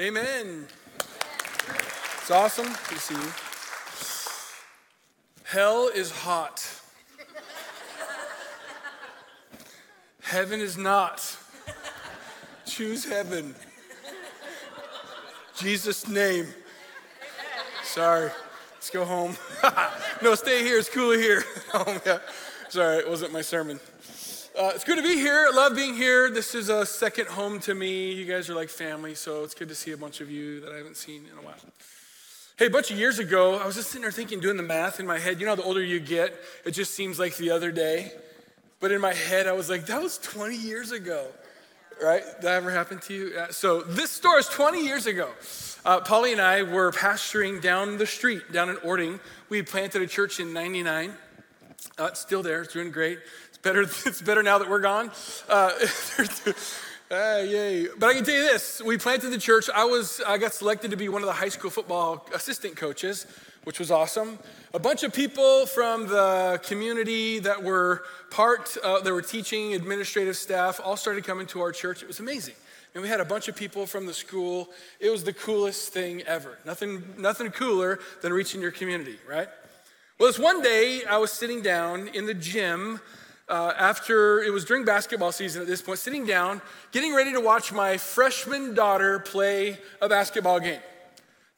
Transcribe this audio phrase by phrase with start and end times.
[0.00, 0.66] Amen.
[2.22, 3.32] It's awesome to see you.
[5.44, 6.66] Hell is hot.
[10.22, 11.36] Heaven is not.
[12.64, 13.54] Choose heaven.
[15.58, 16.46] Jesus' name.
[17.84, 18.30] Sorry.
[18.76, 19.36] Let's go home.
[20.22, 20.78] no, stay here.
[20.78, 21.44] It's cooler here.
[21.74, 22.20] oh, yeah.
[22.70, 23.78] Sorry, it wasn't my sermon.
[24.60, 25.46] Uh, it's good to be here.
[25.50, 26.30] I love being here.
[26.30, 28.12] This is a second home to me.
[28.12, 30.70] You guys are like family, so it's good to see a bunch of you that
[30.70, 31.54] I haven't seen in a while.
[32.58, 35.00] Hey, a bunch of years ago, I was just sitting there thinking, doing the math
[35.00, 35.40] in my head.
[35.40, 36.34] You know, the older you get,
[36.66, 38.12] it just seems like the other day.
[38.80, 41.28] But in my head, I was like, that was 20 years ago,
[42.02, 42.22] right?
[42.42, 43.32] That ever happen to you?
[43.52, 45.30] So this story is 20 years ago.
[45.86, 49.20] Uh, Polly and I were pastoring down the street, down in Orting.
[49.48, 51.14] We planted a church in 99.
[51.98, 53.20] Uh, it's still there, it's doing great.
[53.62, 55.10] Better, it's better now that we're gone.
[55.48, 55.72] Uh,
[57.10, 57.88] uh, yay.
[57.98, 59.68] But I can tell you this, we planted the church.
[59.74, 63.26] I was, I got selected to be one of the high school football assistant coaches
[63.64, 64.38] which was awesome.
[64.72, 70.36] A bunch of people from the community that were part, uh, that were teaching, administrative
[70.36, 72.02] staff, all started coming to our church.
[72.02, 72.54] It was amazing.
[72.94, 74.70] And we had a bunch of people from the school.
[74.98, 76.58] It was the coolest thing ever.
[76.64, 79.48] Nothing, nothing cooler than reaching your community, right?
[80.18, 83.00] Well, this one day, I was sitting down in the gym
[83.50, 86.62] uh, after it was during basketball season at this point, sitting down,
[86.92, 90.80] getting ready to watch my freshman daughter play a basketball game.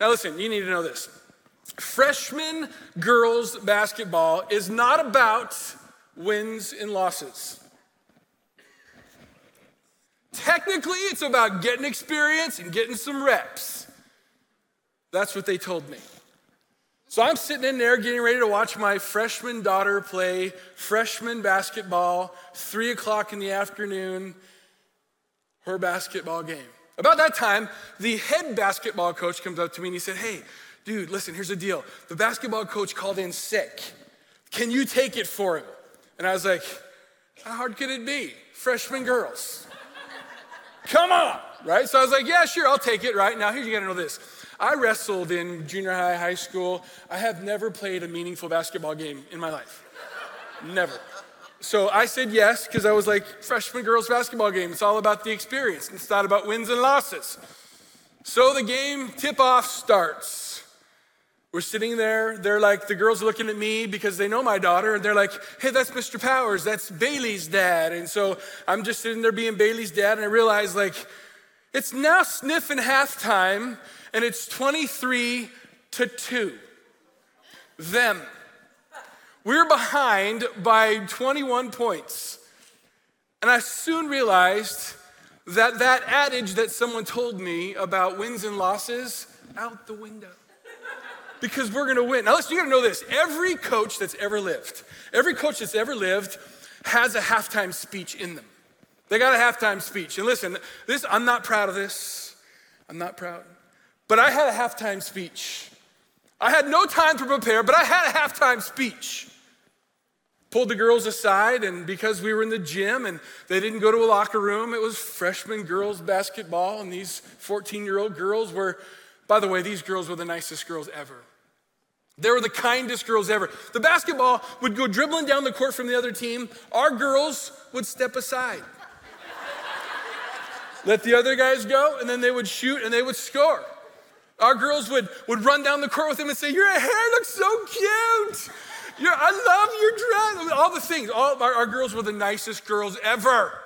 [0.01, 1.09] Now, listen, you need to know this.
[1.79, 2.69] Freshman
[2.99, 5.57] girls basketball is not about
[6.17, 7.61] wins and losses.
[10.33, 13.87] Technically, it's about getting experience and getting some reps.
[15.13, 15.99] That's what they told me.
[17.13, 22.35] So I'm sitting in there getting ready to watch my freshman daughter play freshman basketball,
[22.55, 24.35] three o'clock in the afternoon,
[25.67, 26.71] her basketball game.
[26.97, 27.69] About that time,
[28.01, 30.41] the head basketball coach comes up to me and he said, Hey,
[30.87, 31.85] dude, listen, here's the deal.
[32.09, 33.83] The basketball coach called in sick.
[34.51, 35.67] Can you take it for him?
[36.19, 36.63] And I was like,
[37.45, 38.33] how hard could it be?
[38.55, 39.67] Freshman girls.
[40.85, 41.87] Come on, right?
[41.87, 43.39] So I was like, yeah, sure, I'll take it, right?
[43.39, 44.19] Now, here you gotta know this.
[44.61, 46.85] I wrestled in junior high, high school.
[47.11, 49.85] I have never played a meaningful basketball game in my life.
[50.65, 50.99] never.
[51.61, 54.73] So I said yes, because I was like, freshman girls basketball game.
[54.73, 55.91] It's all about the experience.
[55.93, 57.39] It's not about wins and losses.
[58.25, 60.65] So the game tip off starts.
[61.53, 62.39] We're sitting there.
[62.39, 64.95] They're like, the girls are looking at me because they know my daughter.
[64.95, 66.21] And they're like, hey, that's Mr.
[66.21, 66.65] Powers.
[66.65, 67.93] That's Bailey's dad.
[67.93, 70.17] And so I'm just sitting there being Bailey's dad.
[70.17, 70.95] And I realize, like,
[71.75, 73.77] it's now sniffing halftime
[74.13, 75.49] and it's 23
[75.93, 76.59] to 2.
[77.79, 78.21] Them.
[79.45, 82.39] We're behind by 21 points.
[83.41, 84.95] And I soon realized
[85.49, 90.31] that that adage that someone told me about wins and losses out the window
[91.41, 92.25] because we're going to win.
[92.25, 93.03] Now, listen, you got to know this.
[93.11, 96.39] Every coach that's ever lived, every coach that's ever lived
[96.85, 98.45] has a halftime speech in them.
[99.09, 100.17] They got a halftime speech.
[100.19, 100.57] And listen,
[100.87, 102.37] this I'm not proud of this.
[102.89, 103.43] I'm not proud.
[104.13, 105.71] But I had a halftime speech.
[106.39, 109.27] I had no time to prepare, but I had a halftime speech.
[110.51, 113.91] Pulled the girls aside, and because we were in the gym and they didn't go
[113.91, 118.53] to a locker room, it was freshman girls basketball, and these 14 year old girls
[118.53, 118.79] were,
[119.29, 121.23] by the way, these girls were the nicest girls ever.
[122.19, 123.49] They were the kindest girls ever.
[123.73, 126.51] The basketball would go dribbling down the court from the other team.
[126.71, 128.61] Our girls would step aside.
[130.85, 133.65] Let the other guys go, and then they would shoot and they would score.
[134.43, 137.29] Our girls would, would run down the court with him and say, Your hair looks
[137.29, 138.55] so cute.
[138.99, 140.59] You're, I love your dress.
[140.59, 141.11] All the things.
[141.11, 143.59] All, our, our girls were the nicest girls ever.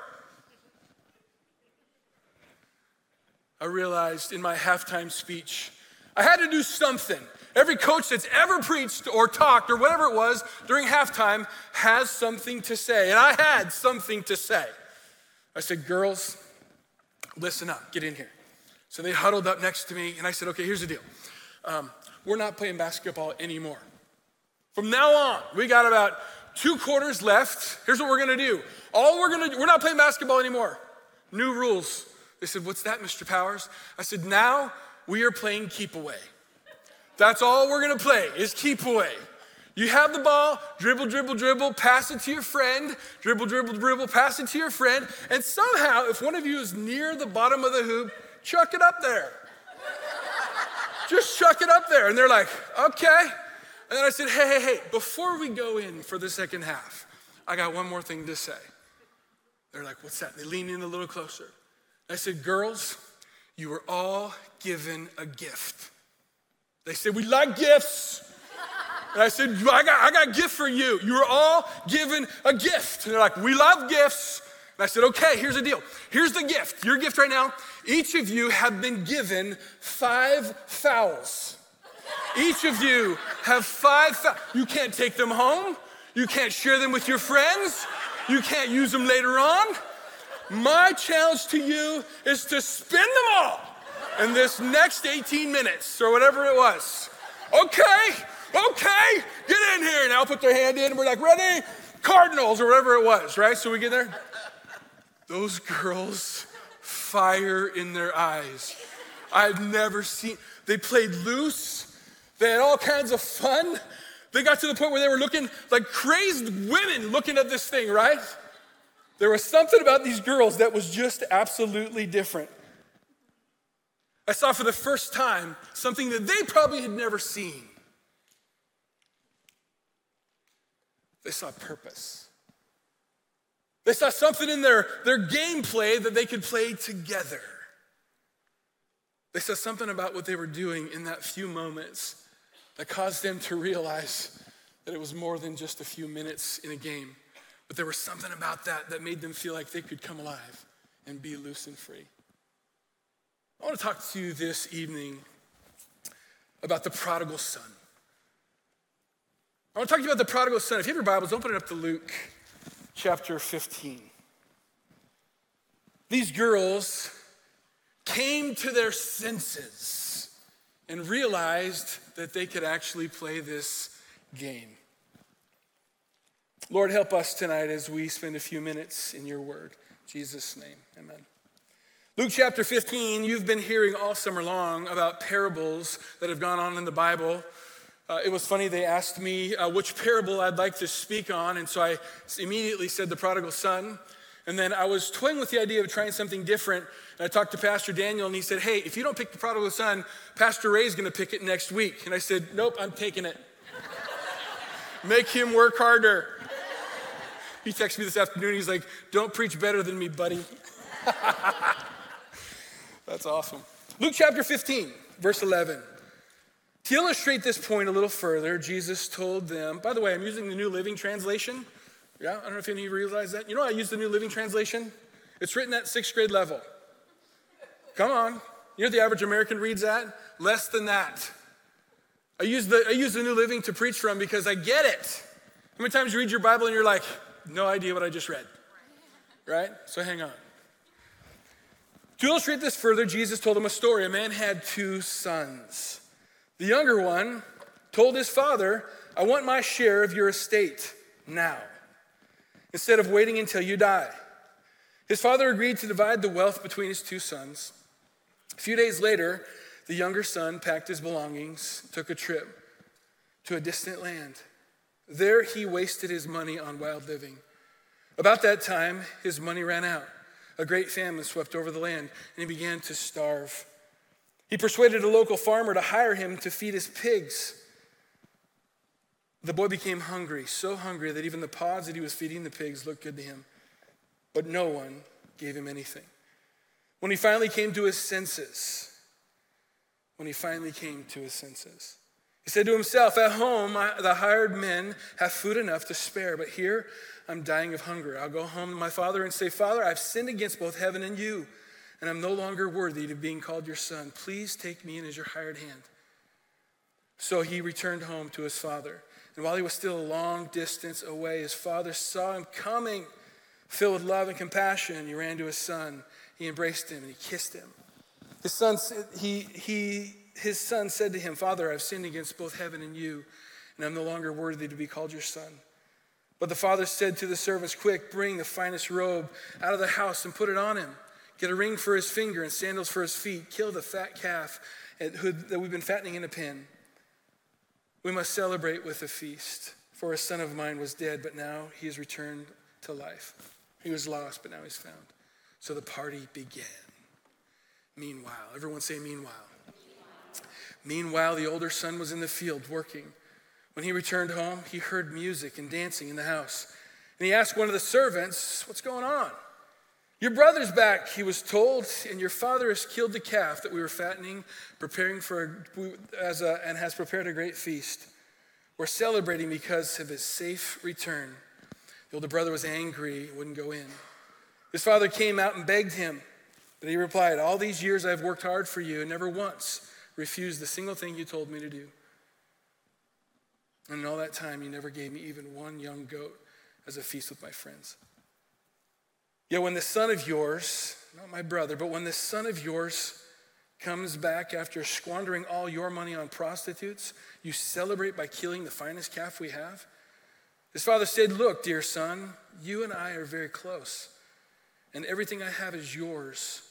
[3.61, 5.73] I realized in my halftime speech,
[6.15, 7.21] I had to do something.
[7.55, 12.61] Every coach that's ever preached or talked or whatever it was during halftime has something
[12.63, 13.11] to say.
[13.11, 14.67] And I had something to say.
[15.55, 16.37] I said, Girls,
[17.39, 18.31] listen up, get in here.
[18.97, 21.03] So they huddled up next to me, and I said, Okay, here's the deal.
[21.67, 21.91] Um,
[22.25, 23.77] we're not playing basketball anymore.
[24.73, 26.15] From now on, we got about
[26.55, 27.79] two quarters left.
[27.85, 28.63] Here's what we're gonna do.
[28.95, 30.79] All we're gonna do, we're not playing basketball anymore.
[31.31, 32.07] New rules.
[32.41, 33.29] They said, What's that, Mr.
[33.29, 33.69] Powers?
[33.99, 34.73] I said, Now
[35.07, 36.17] we are playing keep away.
[37.19, 39.13] That's all we're gonna play is keep away.
[39.75, 44.09] You have the ball, dribble, dribble, dribble, pass it to your friend, dribble, dribble, dribble,
[44.09, 47.63] pass it to your friend, and somehow, if one of you is near the bottom
[47.63, 48.11] of the hoop,
[48.47, 49.33] chuck it up there.
[51.11, 52.09] Just chuck it up there.
[52.09, 52.49] And they're like,
[52.79, 53.23] okay.
[53.91, 57.07] And then I said, hey, hey, hey, before we go in for the second half,
[57.47, 58.53] I got one more thing to say.
[59.73, 60.37] They're like, what's that?
[60.37, 61.49] They lean in a little closer.
[62.09, 62.97] I said, girls,
[63.57, 65.91] you were all given a gift.
[66.85, 68.23] They said, We like gifts.
[69.15, 71.01] And I said, I got, I got a gift for you.
[71.03, 73.05] You were all given a gift.
[73.05, 74.43] And they're like, We love gifts.
[74.79, 75.83] And I said, Okay, here's the deal.
[76.11, 76.85] Here's the gift.
[76.85, 77.53] Your gift right now.
[77.87, 81.57] Each of you have been given five fouls.
[82.39, 84.37] Each of you have five fouls.
[84.55, 85.77] You can't take them home.
[86.15, 87.87] You can't share them with your friends.
[88.29, 89.67] You can't use them later on.
[90.51, 93.61] My challenge to you is to spin them all
[94.21, 97.11] in this next 18 minutes or whatever it was.
[97.53, 98.09] Okay,
[98.55, 100.09] okay, get in here.
[100.09, 100.87] Now put their hand in.
[100.87, 101.65] And we're like, ready?
[102.03, 103.57] Cardinals or whatever it was, right?
[103.57, 104.09] So we get there.
[105.29, 106.47] Those girls,
[106.81, 108.77] fire in their eyes.
[109.33, 111.97] I've never seen, they played loose.
[112.39, 113.79] They had all kinds of fun.
[114.33, 117.67] They got to the point where they were looking like crazed women looking at this
[117.67, 118.21] thing, right?
[119.19, 122.51] There was something about these girls that was just absolutely different.
[124.29, 127.65] I saw for the first time something that they probably had never seen.
[131.25, 132.26] They saw purpose.
[133.87, 137.41] They saw something in their, their gameplay that they could play together.
[139.33, 142.27] They saw something about what they were doing in that few moments
[142.77, 144.43] that caused them to realize
[144.85, 147.15] that it was more than just a few minutes in a game.
[147.69, 150.65] But there was something about that that made them feel like they could come alive
[151.07, 152.07] and be loose and free.
[153.63, 155.19] I want to talk to you this evening
[156.65, 157.63] about the prodigal son.
[159.77, 160.81] I want to talk to you about the prodigal son.
[160.81, 162.13] If you have your Bibles, open it up to Luke
[162.97, 164.01] chapter 15.
[166.09, 167.11] These girls
[168.05, 170.31] came to their senses
[170.89, 173.91] and realized that they could actually play this
[174.37, 174.69] game.
[176.71, 179.73] Lord, help us tonight as we spend a few minutes in your word.
[179.73, 181.25] In Jesus' name, amen.
[182.17, 186.79] Luke chapter 15, you've been hearing all summer long about parables that have gone on
[186.79, 187.45] in the Bible.
[188.09, 191.57] Uh, it was funny, they asked me uh, which parable I'd like to speak on,
[191.57, 191.97] and so I
[192.39, 193.99] immediately said the prodigal son.
[194.47, 196.85] And then I was toying with the idea of trying something different.
[197.19, 199.39] And I talked to Pastor Daniel, and he said, Hey, if you don't pick the
[199.39, 200.05] prodigal son,
[200.37, 202.07] Pastor Ray's gonna pick it next week.
[202.07, 203.37] And I said, Nope, I'm taking it.
[205.05, 206.29] Make him work harder.
[207.65, 208.55] He texted me this afternoon.
[208.55, 210.45] He's like, Don't preach better than me, buddy.
[213.05, 213.63] That's awesome.
[213.99, 215.83] Luke chapter 15, verse 11.
[216.87, 220.49] To illustrate this point a little further, Jesus told them, by the way, I'm using
[220.49, 221.67] the New Living Translation.
[222.21, 223.49] Yeah, I don't know if any of you realize that.
[223.51, 224.93] You know I use the New Living Translation?
[225.41, 226.61] It's written at sixth grade level.
[227.97, 228.41] Come on.
[228.77, 230.17] You know the average American reads that?
[230.39, 231.29] Less than that.
[232.39, 235.25] I use, the, I use the New Living to preach from because I get it.
[235.77, 237.03] How many times you read your Bible and you're like,
[237.51, 238.47] no idea what I just read.
[239.45, 239.71] Right?
[239.87, 240.31] So hang on.
[242.19, 244.07] To illustrate this further, Jesus told them a story.
[244.07, 246.01] A man had two sons.
[246.59, 247.43] The younger one
[247.93, 248.85] told his father,
[249.17, 250.95] I want my share of your estate
[251.27, 251.59] now,
[252.73, 254.11] instead of waiting until you die.
[255.09, 257.73] His father agreed to divide the wealth between his two sons.
[258.57, 259.45] A few days later,
[259.87, 262.59] the younger son packed his belongings, took a trip
[263.45, 264.35] to a distant land.
[265.09, 267.39] There he wasted his money on wild living.
[268.19, 270.07] About that time, his money ran out.
[270.59, 273.67] A great famine swept over the land, and he began to starve.
[274.49, 277.55] He persuaded a local farmer to hire him to feed his pigs.
[279.43, 282.51] The boy became hungry, so hungry that even the pods that he was feeding the
[282.51, 283.45] pigs looked good to him.
[284.35, 285.03] But no one
[285.39, 286.03] gave him anything.
[287.01, 288.93] When he finally came to his senses,
[290.17, 291.97] when he finally came to his senses,
[292.43, 296.37] he said to himself, At home, I, the hired men have food enough to spare,
[296.37, 296.87] but here
[297.29, 298.19] I'm dying of hunger.
[298.19, 301.19] I'll go home to my father and say, Father, I've sinned against both heaven and
[301.19, 301.47] you,
[302.01, 304.13] and I'm no longer worthy of being called your son.
[304.15, 305.83] Please take me in as your hired hand.
[307.19, 309.03] So he returned home to his father.
[309.35, 313.07] And while he was still a long distance away, his father saw him coming,
[313.69, 315.07] filled with love and compassion.
[315.07, 316.03] He ran to his son.
[316.39, 317.69] He embraced him and he kissed him.
[318.43, 318.77] His son,
[319.19, 323.25] he, he his son said to him, Father, I've sinned against both heaven and you,
[323.77, 325.49] and I'm no longer worthy to be called your son.
[326.39, 329.31] But the father said to the servants, Quick, bring the finest robe
[329.63, 330.91] out of the house and put it on him.
[331.39, 333.51] Get a ring for his finger and sandals for his feet.
[333.51, 334.61] Kill the fat calf
[334.99, 336.67] that we've been fattening in a pen.
[338.03, 339.75] We must celebrate with a feast.
[339.93, 342.47] For a son of mine was dead, but now he has returned
[342.83, 343.35] to life.
[343.83, 344.95] He was lost, but now he's found.
[345.61, 346.65] So the party began.
[347.97, 349.33] Meanwhile, everyone say, meanwhile.
[350.85, 353.13] Meanwhile, the older son was in the field working.
[353.73, 356.73] When he returned home, he heard music and dancing in the house.
[357.19, 359.31] And he asked one of the servants, What's going on?
[360.19, 363.81] Your brother's back, he was told, and your father has killed the calf that we
[363.81, 364.45] were fattening,
[364.79, 365.67] preparing for
[366.19, 368.07] as a, and has prepared a great feast.
[368.79, 371.35] We're celebrating because of his safe return.
[372.11, 373.87] The older brother was angry, wouldn't go in.
[374.73, 376.23] His father came out and begged him,
[376.81, 380.61] but he replied, All these years I've worked hard for you and never once refused
[380.61, 381.89] the single thing you told me to do.
[383.91, 386.39] And in all that time, you never gave me even one young goat
[386.87, 387.97] as a feast with my friends.
[389.49, 393.21] Yet when this son of yours, not my brother, but when this son of yours
[393.81, 397.13] comes back after squandering all your money on prostitutes,
[397.43, 399.85] you celebrate by killing the finest calf we have?
[400.73, 404.09] His father said, Look, dear son, you and I are very close,
[404.93, 406.63] and everything I have is yours.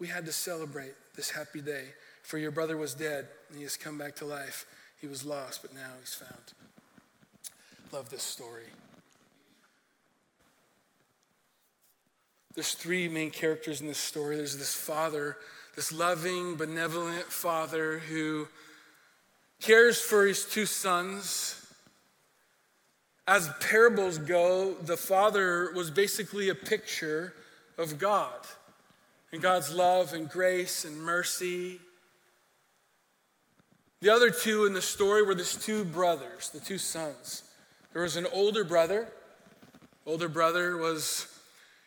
[0.00, 1.84] We had to celebrate this happy day,
[2.22, 4.66] for your brother was dead, and he has come back to life.
[5.00, 6.52] He was lost, but now he's found.
[7.92, 8.64] Love this story.
[12.54, 14.36] There's three main characters in this story.
[14.36, 15.36] There's this father,
[15.74, 18.46] this loving, benevolent father who
[19.60, 21.60] cares for his two sons.
[23.26, 27.34] As parables go, the father was basically a picture
[27.76, 28.46] of God
[29.32, 31.80] and God's love and grace and mercy.
[34.00, 37.42] The other two in the story were these two brothers, the two sons.
[37.92, 39.08] There was an older brother.
[40.06, 41.33] Older brother was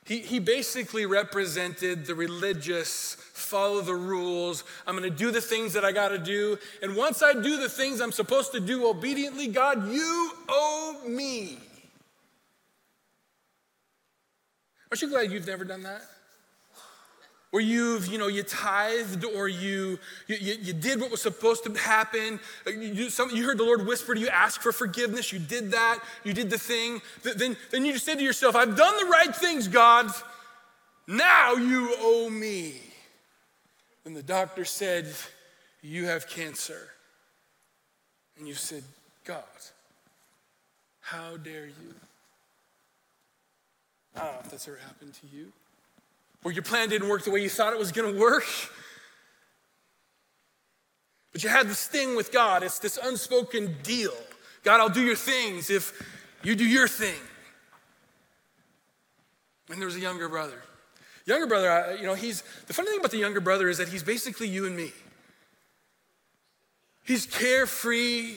[0.08, 4.64] he, he basically represented the religious, follow the rules.
[4.86, 6.58] I'm going to do the things that I got to do.
[6.82, 11.60] And once I do the things I'm supposed to do obediently, God, you owe me.
[14.90, 16.04] Aren't you glad you've never done that?
[17.54, 21.74] Or you've, you know, you tithed or you, you, you did what was supposed to
[21.74, 22.39] happen.
[22.66, 25.32] Uh, you, some, you heard the Lord whisper to you, ask for forgiveness.
[25.32, 26.00] You did that.
[26.25, 27.01] You did the thing.
[27.24, 30.12] Then, then you just said to yourself, I've done the right things, God.
[31.08, 32.82] Now you owe me.
[34.04, 35.08] And the doctor said,
[35.82, 36.89] You have cancer.
[38.38, 38.84] And you said,
[39.24, 39.44] God,
[41.00, 41.94] how dare you?
[44.16, 45.51] I don't know if that's ever happened to you
[46.44, 48.46] or your plan didn't work the way you thought it was going to work.
[51.34, 52.63] But you had this thing with God.
[52.63, 54.13] It's this unspoken deal.
[54.63, 55.94] God, I'll do your things if
[56.44, 57.20] you do your thing.
[59.70, 60.62] And there was a younger brother.
[61.25, 64.03] Younger brother, you know, he's the funny thing about the younger brother is that he's
[64.03, 64.94] basically you and me.
[67.03, 68.36] He's carefree,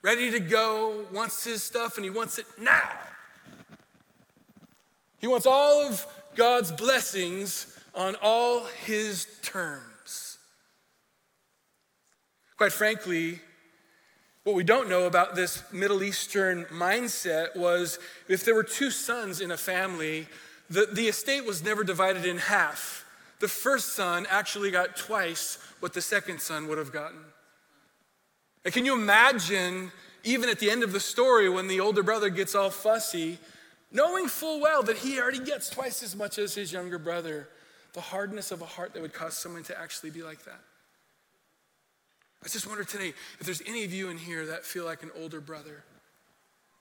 [0.00, 2.90] ready to go, wants his stuff, and he wants it now.
[5.18, 10.38] He wants all of God's blessings on all his terms.
[12.56, 13.40] Quite frankly,
[14.44, 17.98] what we don't know about this Middle Eastern mindset was
[18.28, 20.26] if there were two sons in a family,
[20.68, 23.04] the, the estate was never divided in half.
[23.40, 27.20] The first son actually got twice what the second son would have gotten.
[28.64, 29.90] And can you imagine,
[30.24, 33.38] even at the end of the story, when the older brother gets all fussy
[33.92, 37.48] knowing full well that he already gets twice as much as his younger brother,
[37.92, 40.60] the hardness of a heart that would cause someone to actually be like that.
[42.44, 45.10] I just wonder today if there's any of you in here that feel like an
[45.20, 45.84] older brother.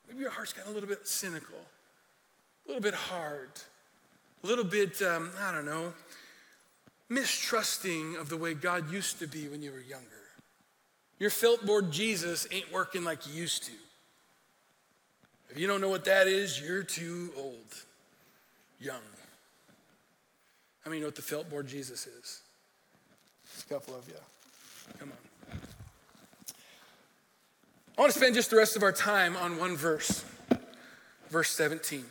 [0.07, 1.59] Maybe your heart's gotten a little bit cynical,
[2.65, 3.49] a little bit hard,
[4.43, 5.93] a little bit, um, I don't know,
[7.09, 10.07] mistrusting of the way God used to be when you were younger.
[11.19, 13.73] Your felt board Jesus ain't working like he used to.
[15.51, 17.75] If you don't know what that is, you're too old,
[18.79, 19.01] young.
[20.85, 22.41] How many know what the felt board Jesus is?
[23.59, 24.13] A couple of you.
[24.97, 25.57] Come on.
[27.97, 30.23] I want to spend just the rest of our time on one verse,
[31.29, 32.05] verse 17.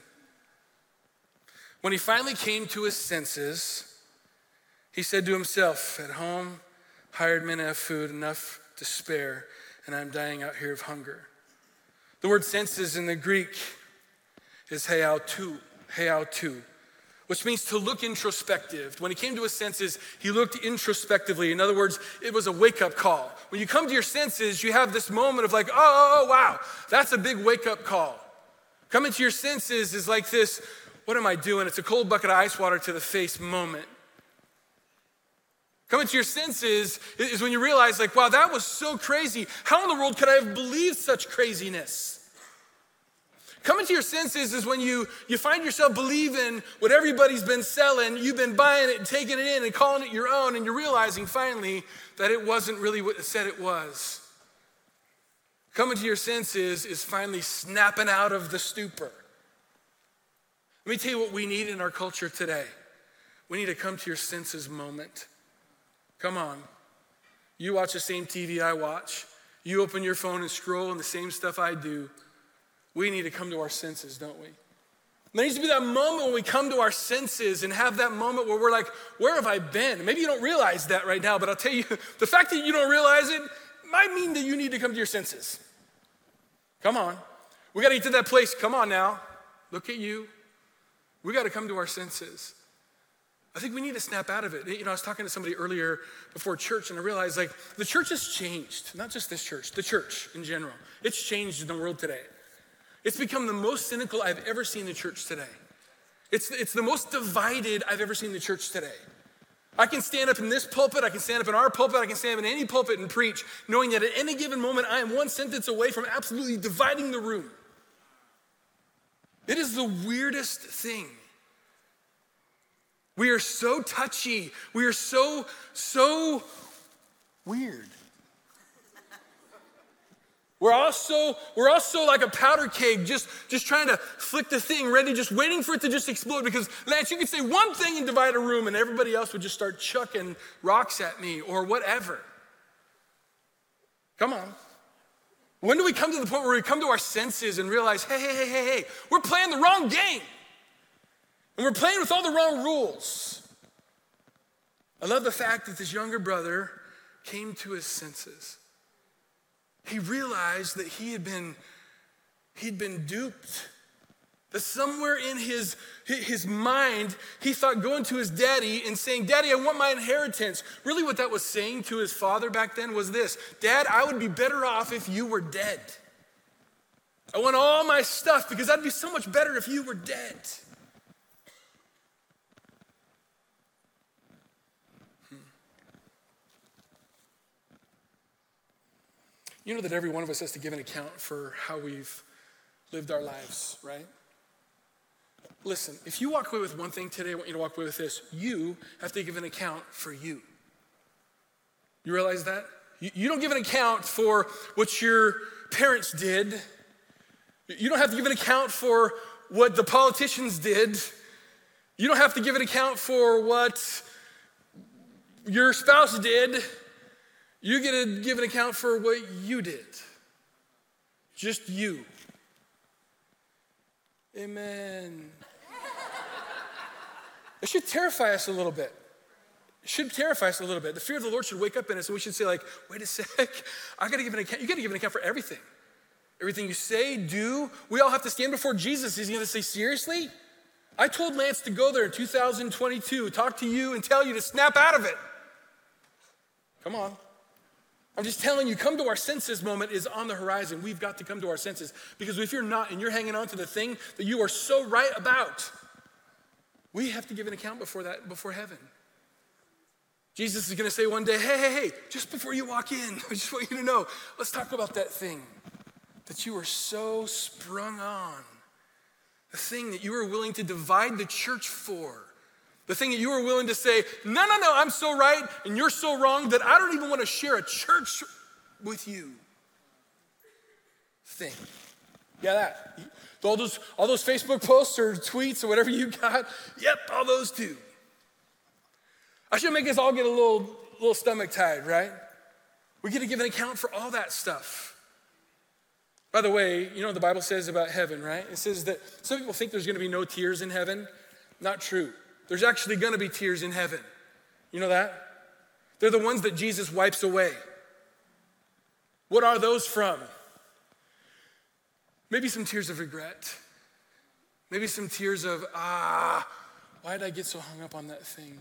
[1.80, 3.90] When he finally came to his senses,
[4.92, 6.60] he said to himself, At home,
[7.12, 9.46] hired men have food enough to spare,
[9.86, 11.29] and I'm dying out here of hunger.
[12.20, 13.56] The word senses in the Greek
[14.70, 15.58] is heautu,
[15.96, 16.62] heautu,
[17.28, 19.00] which means to look introspective.
[19.00, 21.50] When he came to his senses, he looked introspectively.
[21.50, 23.32] In other words, it was a wake up call.
[23.48, 26.30] When you come to your senses, you have this moment of like, oh, oh, oh
[26.30, 26.60] wow,
[26.90, 28.18] that's a big wake up call.
[28.90, 30.60] Coming to your senses is like this,
[31.06, 31.66] what am I doing?
[31.66, 33.86] It's a cold bucket of ice water to the face moment.
[35.90, 39.48] Coming to your senses is when you realize, like, wow, that was so crazy.
[39.64, 42.30] How in the world could I have believed such craziness?
[43.64, 48.16] Coming to your senses is when you, you find yourself believing what everybody's been selling,
[48.16, 50.76] you've been buying it and taking it in and calling it your own, and you're
[50.76, 51.82] realizing finally
[52.18, 54.26] that it wasn't really what it said it was.
[55.74, 59.10] Coming to your senses is finally snapping out of the stupor.
[60.86, 62.64] Let me tell you what we need in our culture today.
[63.48, 65.26] We need to come to your senses moment.
[66.20, 66.62] Come on.
[67.58, 69.26] You watch the same TV I watch.
[69.64, 72.08] You open your phone and scroll and the same stuff I do.
[72.94, 74.48] We need to come to our senses, don't we?
[75.32, 78.12] There needs to be that moment when we come to our senses and have that
[78.12, 80.04] moment where we're like, where have I been?
[80.04, 81.84] Maybe you don't realize that right now, but I'll tell you,
[82.18, 83.42] the fact that you don't realize it
[83.90, 85.60] might mean that you need to come to your senses.
[86.82, 87.16] Come on.
[87.74, 88.54] We got to get to that place.
[88.54, 89.20] Come on now.
[89.70, 90.26] Look at you.
[91.22, 92.54] We got to come to our senses.
[93.54, 94.66] I think we need to snap out of it.
[94.68, 95.98] You know, I was talking to somebody earlier
[96.32, 98.94] before church, and I realized like the church has changed.
[98.94, 100.72] Not just this church, the church in general.
[101.02, 102.20] It's changed in the world today.
[103.02, 105.48] It's become the most cynical I've ever seen the church today.
[106.30, 108.94] It's, it's the most divided I've ever seen the church today.
[109.78, 112.06] I can stand up in this pulpit, I can stand up in our pulpit, I
[112.06, 114.98] can stand up in any pulpit and preach, knowing that at any given moment I
[114.98, 117.50] am one sentence away from absolutely dividing the room.
[119.46, 121.06] It is the weirdest thing.
[123.20, 124.50] We are so touchy.
[124.72, 126.42] We are so, so
[127.44, 127.90] weird.
[130.58, 134.90] We're also, we're also like a powder keg, just, just trying to flick the thing,
[134.90, 136.44] ready, just waiting for it to just explode.
[136.44, 139.42] Because, Lance, you could say one thing and divide a room, and everybody else would
[139.42, 142.20] just start chucking rocks at me or whatever.
[144.18, 144.54] Come on.
[145.60, 148.02] When do we come to the point where we come to our senses and realize,
[148.02, 150.22] hey, hey, hey, hey, hey, we're playing the wrong game?
[151.56, 153.48] And we're playing with all the wrong rules.
[155.02, 156.70] I love the fact that this younger brother
[157.24, 158.58] came to his senses
[159.90, 161.56] he realized that he had been,
[162.54, 163.68] he'd been duped.
[164.50, 165.76] That somewhere in his,
[166.06, 170.64] his mind, he thought going to his daddy and saying, Daddy, I want my inheritance.
[170.82, 174.18] Really, what that was saying to his father back then was this Dad, I would
[174.18, 175.80] be better off if you were dead.
[177.32, 180.36] I want all my stuff because I'd be so much better if you were dead.
[189.70, 192.24] You know that every one of us has to give an account for how we've
[192.90, 194.04] lived our lives, right?
[195.62, 197.86] Listen, if you walk away with one thing today, I want you to walk away
[197.86, 198.20] with this.
[198.32, 200.42] You have to give an account for you.
[202.02, 202.64] You realize that?
[202.98, 205.36] You, don't give an account for what your
[205.70, 206.60] parents did.
[207.68, 209.12] You don't have to give an account for
[209.50, 210.98] what the politicians did.
[211.96, 214.02] You don't have to give an account for what
[215.46, 216.60] your spouse did.
[217.60, 219.86] You get to give an account for what you did.
[221.34, 222.04] Just you.
[224.36, 225.30] Amen.
[227.60, 228.94] it should terrify us a little bit.
[229.82, 230.94] It should terrify us a little bit.
[230.94, 232.62] The fear of the Lord should wake up in us, and we should say, like,
[232.88, 233.48] wait a sec,
[233.98, 234.62] I gotta give an account.
[234.62, 235.58] You gotta give an account for everything.
[236.40, 237.70] Everything you say, do.
[237.90, 239.16] We all have to stand before Jesus.
[239.16, 240.28] He's gonna say, seriously?
[240.98, 244.42] I told Lance to go there in 2022, talk to you, and tell you to
[244.42, 245.16] snap out of it.
[246.84, 247.16] Come on.
[248.20, 250.82] I'm just telling you, come to our senses moment is on the horizon.
[250.82, 253.46] We've got to come to our senses because if you're not and you're hanging on
[253.46, 255.72] to the thing that you are so right about,
[256.92, 258.76] we have to give an account before that, before heaven.
[260.34, 262.98] Jesus is going to say one day, hey, hey, hey, just before you walk in,
[263.30, 264.06] I just want you to know,
[264.36, 265.40] let's talk about that thing
[266.26, 268.34] that you were so sprung on,
[269.50, 272.26] the thing that you were willing to divide the church for.
[272.90, 275.76] The thing that you were willing to say, no, no, no, I'm so right and
[275.76, 278.24] you're so wrong that I don't even want to share a church
[278.82, 279.30] with you.
[281.24, 281.52] Thing.
[282.42, 282.98] Yeah, that.
[283.44, 286.48] All those, all those Facebook posts or tweets or whatever you got,
[286.80, 287.76] yep, all those too.
[289.52, 292.10] I should make us all get a little, little stomach tied, right?
[293.02, 294.96] We get to give an account for all that stuff.
[296.32, 298.46] By the way, you know what the Bible says about heaven, right?
[298.50, 301.06] It says that some people think there's going to be no tears in heaven.
[301.60, 302.12] Not true.
[302.50, 304.00] There's actually gonna be tears in heaven.
[304.72, 305.14] You know that?
[306.00, 307.52] They're the ones that Jesus wipes away.
[309.28, 310.18] What are those from?
[312.28, 313.54] Maybe some tears of regret.
[314.68, 316.44] Maybe some tears of, ah,
[317.02, 318.58] why did I get so hung up on that thing?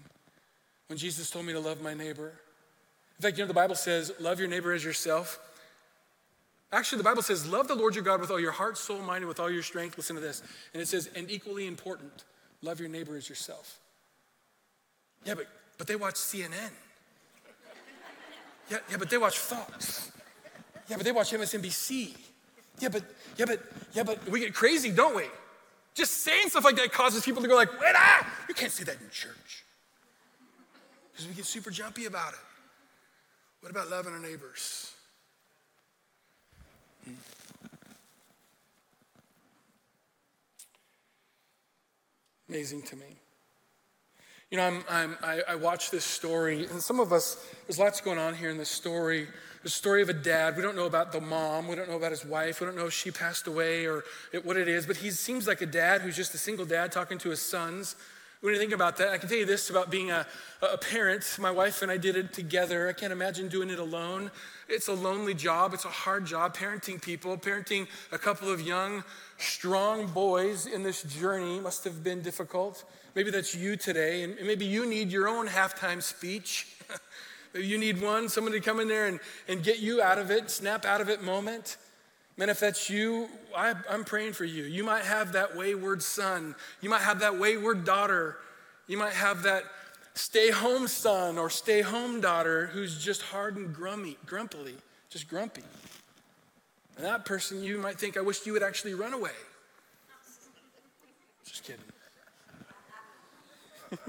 [0.86, 2.34] When Jesus told me to love my neighbor.
[3.18, 5.40] In fact, you know, the Bible says, love your neighbor as yourself.
[6.72, 9.24] Actually, the Bible says, love the Lord your God with all your heart, soul, mind,
[9.24, 9.98] and with all your strength.
[9.98, 10.44] Listen to this.
[10.74, 12.24] And it says, and equally important,
[12.62, 13.80] Love your neighbor as yourself.
[15.26, 16.72] Yeah, but, but they watch CNN.
[18.70, 20.12] Yeah, yeah, but they watch Fox.
[20.88, 22.16] Yeah, but they watch MSNBC.
[22.80, 23.04] Yeah, but,
[23.38, 23.60] yeah, but,
[23.94, 25.24] yeah, but we get crazy, don't we?
[25.94, 28.84] Just saying stuff like that causes people to go like, wait, ah, you can't say
[28.84, 29.66] that in church.
[31.12, 32.40] Because we get super jumpy about it.
[33.62, 34.94] What about loving our neighbors?
[37.04, 37.14] Hmm.
[42.50, 43.06] Amazing to me.
[44.50, 48.02] You know, I'm, I'm, I, I watch this story, and some of us, there's lots
[48.02, 49.28] going on here in this story.
[49.62, 50.56] The story of a dad.
[50.56, 51.68] We don't know about the mom.
[51.68, 52.60] We don't know about his wife.
[52.60, 55.46] We don't know if she passed away or it, what it is, but he seems
[55.46, 57.96] like a dad who's just a single dad talking to his sons.
[58.42, 60.26] When you think about that, I can tell you this about being a,
[60.62, 61.38] a parent.
[61.42, 62.88] My wife and I did it together.
[62.88, 64.32] I can't imagine doing it alone.
[64.70, 69.04] It's a lonely job, it's a hard job parenting people, parenting a couple of young,
[69.38, 72.86] strong boys in this journey must have been difficult.
[73.14, 76.78] Maybe that's you today, and maybe you need your own halftime speech.
[77.54, 80.50] you need one, somebody to come in there and, and get you out of it,
[80.50, 81.76] snap out of it moment.
[82.40, 84.64] Man, if that's you, I, I'm praying for you.
[84.64, 88.38] You might have that wayward son, you might have that wayward daughter,
[88.88, 89.66] you might have that
[90.14, 94.76] stay home son or stay home daughter who's just hard and grumpy, grumpily,
[95.10, 95.64] just grumpy.
[96.96, 99.32] And that person, you might think, I wish you would actually run away.
[101.44, 101.84] Just kidding.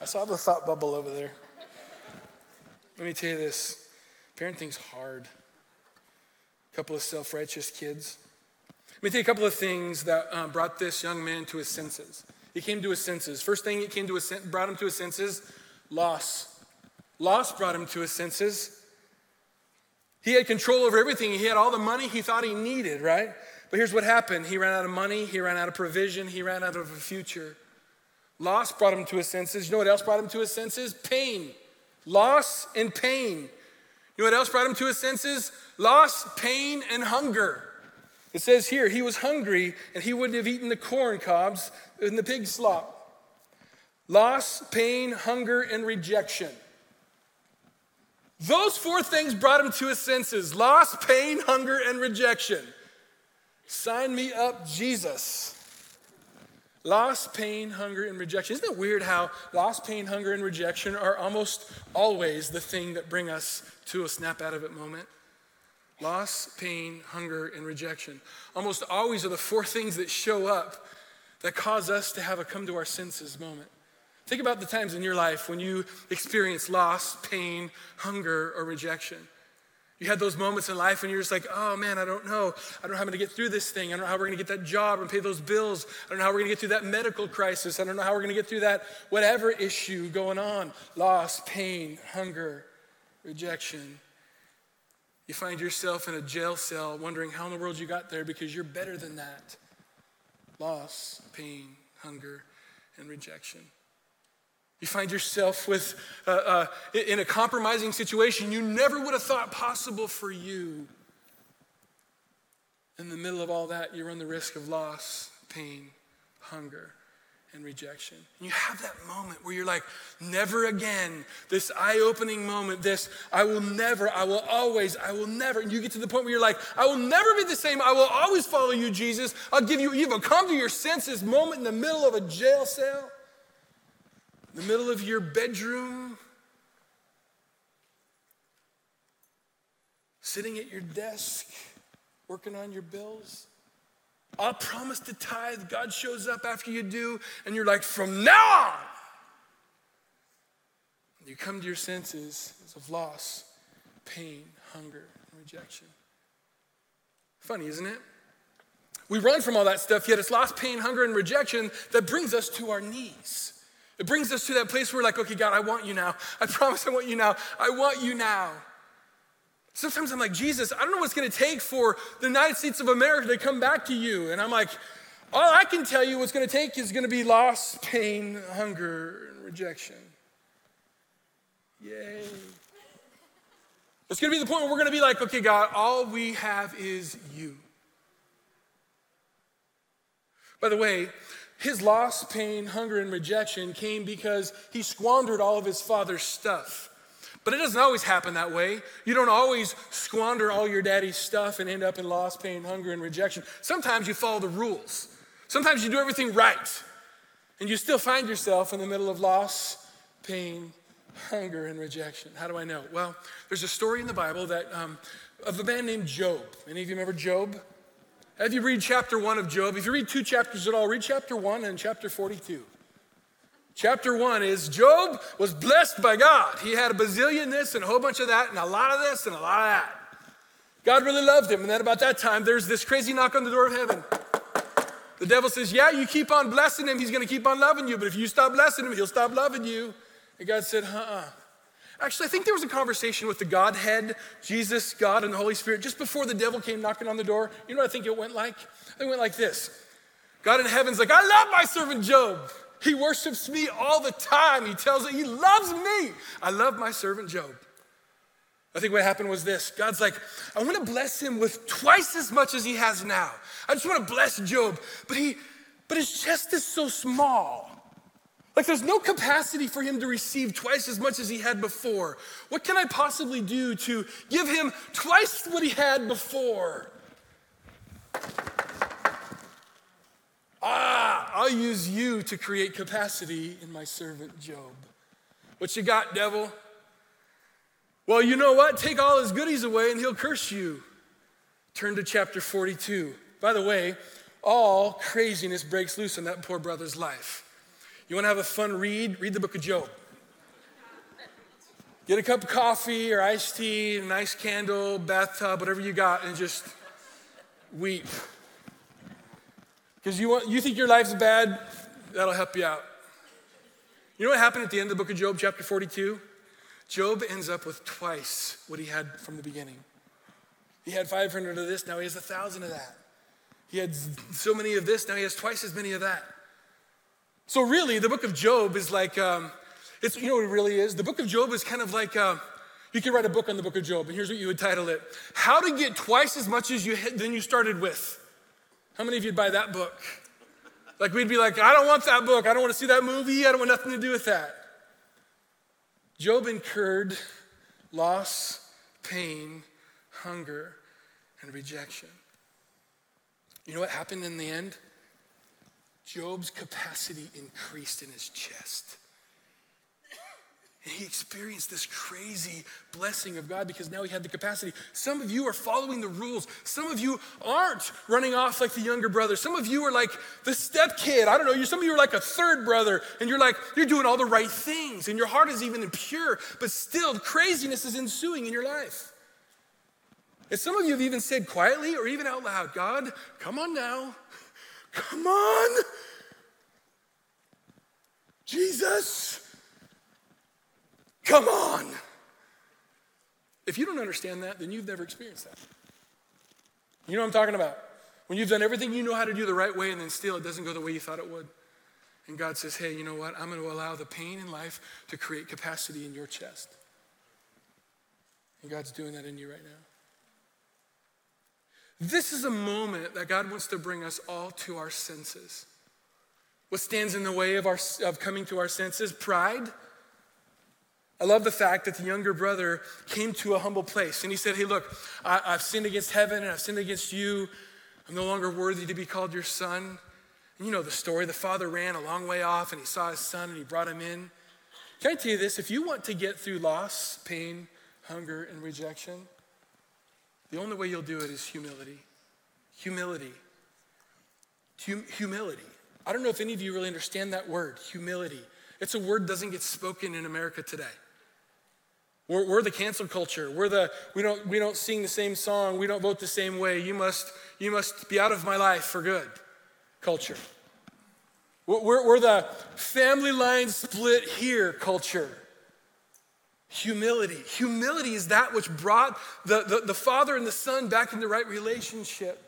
[0.00, 1.30] I saw the thought bubble over there.
[2.98, 3.86] Let me tell you this
[4.34, 5.28] parenting's hard.
[6.74, 8.18] Couple of self righteous kids.
[8.96, 11.58] Let me tell you a couple of things that uh, brought this young man to
[11.58, 12.24] his senses.
[12.52, 13.42] He came to his senses.
[13.42, 15.52] First thing he came to his, brought him to his senses
[15.90, 16.64] loss.
[17.18, 18.80] Loss brought him to his senses.
[20.22, 21.32] He had control over everything.
[21.32, 23.30] He had all the money he thought he needed, right?
[23.70, 26.42] But here's what happened he ran out of money, he ran out of provision, he
[26.42, 27.56] ran out of a future.
[28.38, 29.66] Loss brought him to his senses.
[29.66, 30.92] You know what else brought him to his senses?
[30.92, 31.50] Pain.
[32.04, 33.48] Loss and pain.
[34.16, 35.50] You know what else brought him to his senses?
[35.76, 37.64] Loss, pain, and hunger.
[38.32, 42.16] It says here, he was hungry and he wouldn't have eaten the corn cobs in
[42.16, 42.90] the pig slop.
[44.08, 46.50] Loss, pain, hunger, and rejection.
[48.40, 52.62] Those four things brought him to his senses loss, pain, hunger, and rejection.
[53.66, 55.53] Sign me up, Jesus.
[56.86, 58.54] Loss, pain, hunger, and rejection.
[58.54, 63.08] Isn't it weird how loss, pain, hunger, and rejection are almost always the thing that
[63.08, 65.08] bring us to a snap out of it moment?
[66.02, 68.20] Loss, pain, hunger, and rejection.
[68.54, 70.86] Almost always are the four things that show up
[71.40, 73.68] that cause us to have a come to our senses moment.
[74.26, 79.18] Think about the times in your life when you experience loss, pain, hunger, or rejection.
[80.00, 82.52] You had those moments in life when you're just like, oh man, I don't know.
[82.78, 83.90] I don't know how I'm gonna get through this thing.
[83.92, 85.86] I don't know how we're gonna get that job and pay those bills.
[86.06, 87.78] I don't know how we're gonna get through that medical crisis.
[87.78, 91.98] I don't know how we're gonna get through that whatever issue going on loss, pain,
[92.12, 92.66] hunger,
[93.22, 94.00] rejection.
[95.26, 98.24] You find yourself in a jail cell wondering how in the world you got there
[98.24, 99.56] because you're better than that.
[100.58, 102.42] Loss, pain, hunger,
[102.98, 103.60] and rejection.
[104.84, 105.94] You find yourself with,
[106.26, 106.66] uh, uh,
[107.06, 110.86] in a compromising situation you never would have thought possible for you.
[112.98, 115.86] In the middle of all that, you run the risk of loss, pain,
[116.38, 116.90] hunger,
[117.54, 118.18] and rejection.
[118.38, 119.84] And you have that moment where you're like,
[120.20, 121.24] never again.
[121.48, 125.60] This eye opening moment, this, I will never, I will always, I will never.
[125.60, 127.80] And you get to the point where you're like, I will never be the same.
[127.80, 129.34] I will always follow you, Jesus.
[129.50, 132.66] I'll give you, you've come to your senses moment in the middle of a jail
[132.66, 133.10] cell,
[134.54, 136.16] the middle of your bedroom,
[140.20, 141.46] sitting at your desk,
[142.28, 143.46] working on your bills.
[144.38, 145.68] I'll promise to tithe.
[145.68, 148.72] God shows up after you do, and you're like, from now on.
[151.26, 153.44] You come to your senses of loss,
[154.04, 155.86] pain, hunger, and rejection.
[157.40, 157.98] Funny, isn't it?
[159.08, 162.34] We run from all that stuff, yet it's loss, pain, hunger, and rejection that brings
[162.34, 163.53] us to our knees.
[163.98, 166.16] It brings us to that place where we're like, okay, God, I want you now.
[166.40, 167.36] I promise I want you now.
[167.58, 168.50] I want you now.
[169.72, 172.80] Sometimes I'm like, Jesus, I don't know what's going to take for the United States
[172.80, 174.30] of America to come back to you.
[174.30, 174.70] And I'm like,
[175.32, 178.40] all I can tell you what's going to take is going to be loss, pain,
[178.52, 179.96] hunger, and rejection.
[181.80, 182.22] Yay.
[184.10, 186.06] It's going to be the point where we're going to be like, okay, God, all
[186.06, 187.56] we have is you.
[190.60, 191.08] By the way,
[191.58, 196.90] his loss, pain, hunger, and rejection came because he squandered all of his father's stuff.
[197.44, 198.80] But it doesn't always happen that way.
[199.04, 202.92] You don't always squander all your daddy's stuff and end up in loss, pain, hunger,
[202.92, 203.42] and rejection.
[203.60, 205.08] Sometimes you follow the rules.
[205.48, 206.82] Sometimes you do everything right.
[207.60, 209.86] And you still find yourself in the middle of loss,
[210.22, 210.72] pain,
[211.28, 212.32] hunger, and rejection.
[212.34, 212.82] How do I know?
[212.92, 213.14] Well,
[213.48, 214.98] there's a story in the Bible that um,
[215.46, 216.40] of a man named Job.
[216.68, 217.60] Any of you remember Job?
[218.38, 219.76] Have you read chapter one of Job?
[219.76, 222.64] If you read two chapters at all, read chapter one and chapter 42.
[223.76, 226.58] Chapter one is Job was blessed by God.
[226.58, 229.00] He had a bazillion this and a whole bunch of that and a lot of
[229.00, 230.00] this and a lot of that.
[230.84, 231.60] God really loved him.
[231.60, 234.02] And then about that time, there's this crazy knock on the door of heaven.
[235.20, 237.96] The devil says, Yeah, you keep on blessing him, he's gonna keep on loving you.
[237.98, 239.94] But if you stop blessing him, he'll stop loving you.
[240.40, 241.24] And God said, Uh uh
[242.04, 245.54] Actually, I think there was a conversation with the Godhead, Jesus, God, and the Holy
[245.54, 247.50] Spirit just before the devil came knocking on the door.
[247.66, 248.56] You know what I think it went like?
[249.00, 249.70] It went like this
[250.42, 252.50] God in heaven's like, I love my servant Job.
[252.82, 254.66] He worships me all the time.
[254.66, 256.12] He tells me he loves me.
[256.42, 257.50] I love my servant Job.
[258.74, 260.20] I think what happened was this God's like,
[260.54, 263.30] I want to bless him with twice as much as he has now.
[263.66, 265.36] I just want to bless Job, but he,
[265.88, 267.73] but his chest is so small.
[268.56, 272.18] Like there's no capacity for him to receive twice as much as he had before.
[272.50, 276.90] What can I possibly do to give him twice what he had before?
[280.62, 284.72] Ah, I'll use you to create capacity in my servant Job.
[285.58, 286.50] What you got, devil?
[288.06, 288.78] Well, you know what?
[288.78, 290.82] Take all his goodies away and he'll curse you.
[291.74, 293.14] Turn to chapter 42.
[293.40, 293.96] By the way,
[294.42, 297.43] all craziness breaks loose in that poor brother's life.
[298.08, 299.18] You want to have a fun read?
[299.20, 299.88] Read the book of Job.
[302.06, 306.22] Get a cup of coffee or iced tea, a nice candle, bathtub, whatever you got,
[306.24, 306.66] and just
[307.72, 308.04] weep.
[309.96, 311.58] Because you, want, you think your life's bad,
[312.12, 312.82] that'll help you out.
[314.18, 316.20] You know what happened at the end of the book of Job, chapter 42?
[316.88, 319.76] Job ends up with twice what he had from the beginning.
[320.84, 322.96] He had 500 of this, now he has a 1,000 of that.
[323.70, 326.22] He had so many of this, now he has twice as many of that.
[327.46, 329.52] So, really, the book of Job is like, um,
[330.02, 330.94] it's, you know what it really is?
[330.94, 332.36] The book of Job is kind of like, uh,
[332.92, 334.58] you could write a book on the book of Job, and here's what you would
[334.58, 335.02] title it
[335.34, 338.20] How to Get Twice as Much as you than you started with.
[338.94, 340.00] How many of you'd buy that book?
[341.00, 342.46] Like, we'd be like, I don't want that book.
[342.46, 343.44] I don't want to see that movie.
[343.44, 344.54] I don't want nothing to do with that.
[346.18, 347.18] Job incurred
[347.90, 348.70] loss,
[349.02, 349.64] pain,
[350.10, 350.76] hunger,
[351.42, 352.08] and rejection.
[353.66, 354.76] You know what happened in the end?
[356.04, 358.98] Job's capacity increased in his chest.
[360.84, 362.62] And he experienced this crazy
[362.92, 364.74] blessing of God because now he had the capacity.
[364.92, 366.46] Some of you are following the rules.
[366.64, 369.34] Some of you aren't running off like the younger brother.
[369.34, 370.10] Some of you are like
[370.44, 371.26] the step kid.
[371.26, 371.64] I don't know.
[371.64, 374.26] Some of you are like a third brother, and you're like, you're doing all the
[374.26, 378.64] right things, and your heart is even pure, but still craziness is ensuing in your
[378.64, 379.10] life.
[380.50, 383.72] And some of you have even said quietly or even out loud, God, come on
[383.72, 384.14] now.
[384.94, 385.82] Come on.
[388.46, 389.54] Jesus,
[391.24, 391.90] come on.
[393.66, 395.58] If you don't understand that, then you've never experienced that.
[397.06, 397.76] You know what I'm talking about?
[398.26, 400.36] When you've done everything you know how to do the right way and then still
[400.36, 401.48] it doesn't go the way you thought it would.
[402.26, 403.34] And God says, hey, you know what?
[403.38, 406.68] I'm going to allow the pain in life to create capacity in your chest.
[408.62, 409.93] And God's doing that in you right now.
[412.00, 415.66] This is a moment that God wants to bring us all to our senses.
[416.68, 419.12] What stands in the way of, our, of coming to our senses?
[419.12, 419.68] Pride.
[421.20, 424.36] I love the fact that the younger brother came to a humble place and he
[424.36, 424.84] said, Hey, look,
[425.24, 427.48] I, have sinned against heaven and I've sinned against you.
[428.08, 429.98] I'm no longer worthy to be called your son.
[430.58, 431.26] And you know the story.
[431.26, 433.88] The father ran a long way off and he saw his son and he brought
[433.88, 434.30] him in.
[435.00, 435.58] Can I tell you this?
[435.58, 437.68] If you want to get through loss, pain,
[438.02, 439.28] hunger, and rejection,
[440.50, 441.98] the only way you'll do it is humility.
[442.78, 443.32] Humility.
[444.86, 445.62] Hum- humility.
[446.06, 448.40] I don't know if any of you really understand that word, humility.
[448.80, 450.84] It's a word doesn't get spoken in America today.
[452.28, 453.50] We're, we're, the cancel culture.
[453.50, 455.78] We're the we don't we don't sing the same song.
[455.78, 456.80] We don't vote the same way.
[456.80, 459.28] You must you must be out of my life for good.
[460.00, 460.36] Culture.
[461.66, 465.30] We're, we're the family line split here culture.
[466.84, 467.38] Humility.
[467.56, 471.26] Humility is that which brought the, the, the father and the son back in the
[471.26, 472.42] right relationship.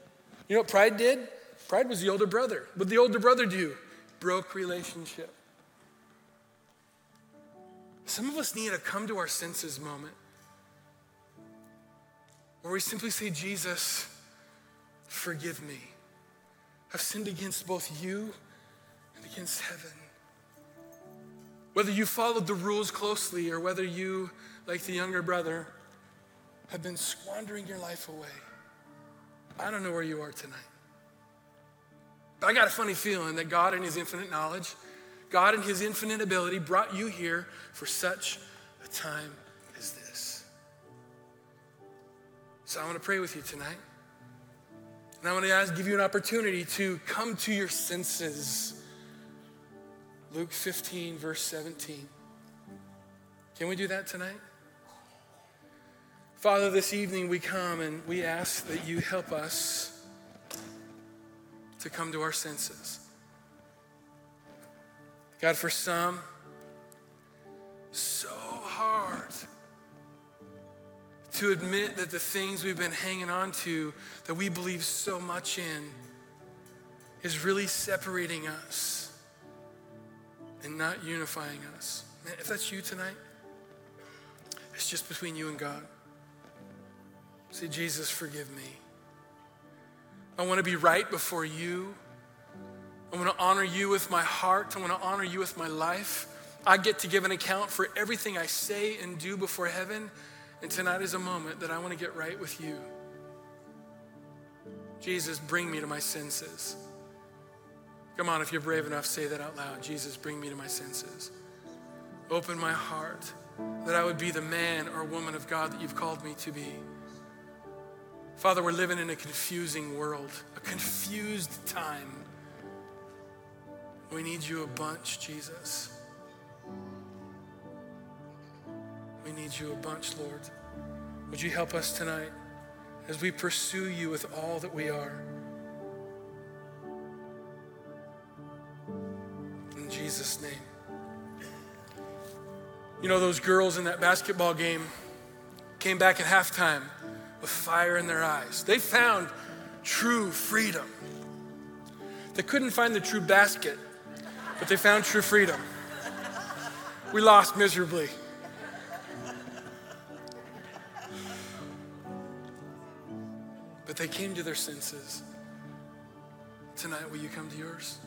[0.47, 1.29] You know what pride did?
[1.69, 2.69] Pride was the older brother.
[2.75, 3.75] What the older brother do?
[4.21, 5.33] Broke relationship.
[8.05, 10.15] Some of us need a come to our senses moment
[12.61, 14.07] where we simply say, Jesus,
[15.09, 15.79] forgive me.
[16.93, 18.35] I've sinned against both you
[19.17, 19.93] and against heaven.
[21.77, 24.31] Whether you followed the rules closely or whether you,
[24.65, 25.67] like the younger brother,
[26.69, 28.33] have been squandering your life away,
[29.61, 30.57] I don't know where you are tonight.
[32.41, 34.75] But I got a funny feeling that God, in His infinite knowledge,
[35.29, 38.39] God, in His infinite ability, brought you here for such
[38.83, 39.35] a time
[39.77, 40.47] as this.
[42.65, 43.77] So I want to pray with you tonight.
[45.21, 48.76] And I want to ask, give you an opportunity to come to your senses
[50.37, 52.07] Luke 15, verse 17.
[53.59, 54.37] Can we do that tonight?
[56.35, 59.99] Father, this evening we come and we ask that you help us
[61.79, 63.01] to come to our senses.
[65.41, 66.19] God, for some,
[67.93, 69.33] so hard
[71.33, 73.95] to admit that the things we've been hanging on to,
[74.27, 75.85] that we believe so much in,
[77.23, 79.06] is really separating us
[80.67, 82.05] and not unifying us.
[82.25, 83.15] Man, if that's you tonight,
[84.75, 85.83] it's just between you and God.
[87.51, 88.69] Say, Jesus, forgive me.
[90.39, 91.95] I want to be right before you.
[93.13, 94.77] I want to honor you with my heart.
[94.77, 96.27] I want to honor you with my life.
[96.67, 100.11] I get to give an account for everything I say and do before heaven.
[100.61, 102.77] And tonight is a moment that I want to get right with you.
[105.01, 106.77] Jesus, bring me to my senses.
[108.17, 109.83] Come on, if you're brave enough, say that out loud.
[109.83, 111.31] Jesus, bring me to my senses.
[112.31, 113.31] Open my heart
[113.85, 116.51] that I would be the man or woman of God that you've called me to
[116.51, 116.75] be.
[118.37, 122.25] Father, we're living in a confusing world, a confused time.
[124.13, 125.91] We need you a bunch, Jesus.
[129.25, 130.41] We need you a bunch, Lord.
[131.31, 132.31] Would you help us tonight
[133.09, 135.23] as we pursue you with all that we are?
[140.07, 140.53] Jesus' name.
[143.03, 144.87] You know, those girls in that basketball game
[145.81, 146.83] came back at halftime
[147.41, 148.63] with fire in their eyes.
[148.63, 149.29] They found
[149.83, 150.87] true freedom.
[152.35, 153.77] They couldn't find the true basket,
[154.61, 155.61] but they found true freedom.
[157.13, 158.09] We lost miserably.
[163.87, 165.25] But they came to their senses.
[166.77, 167.99] Tonight, will you come to yours?